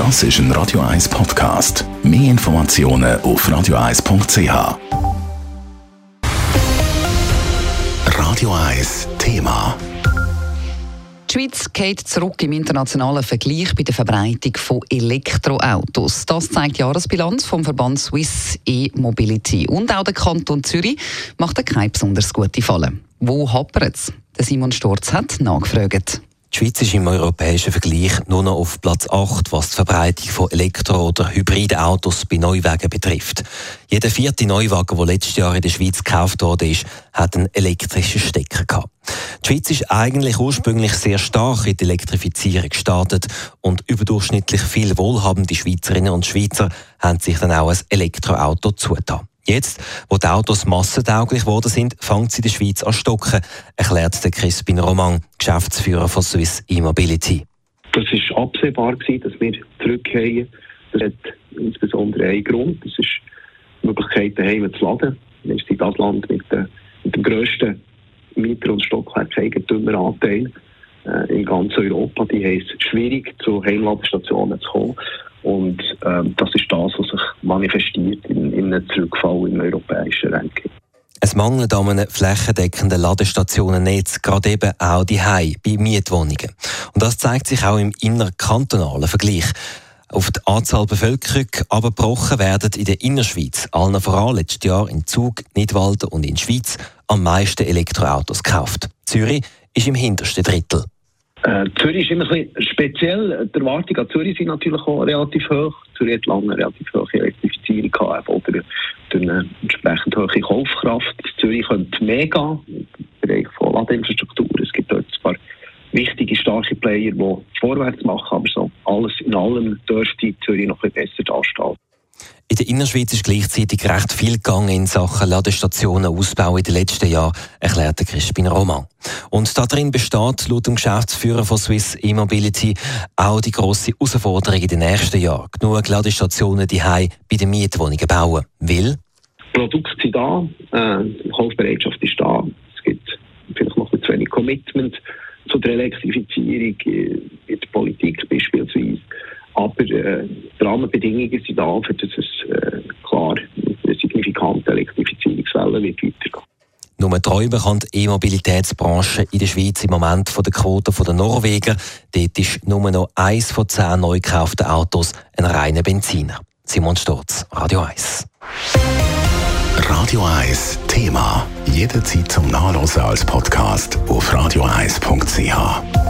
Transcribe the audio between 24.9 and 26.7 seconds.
hat nachgefragt. Die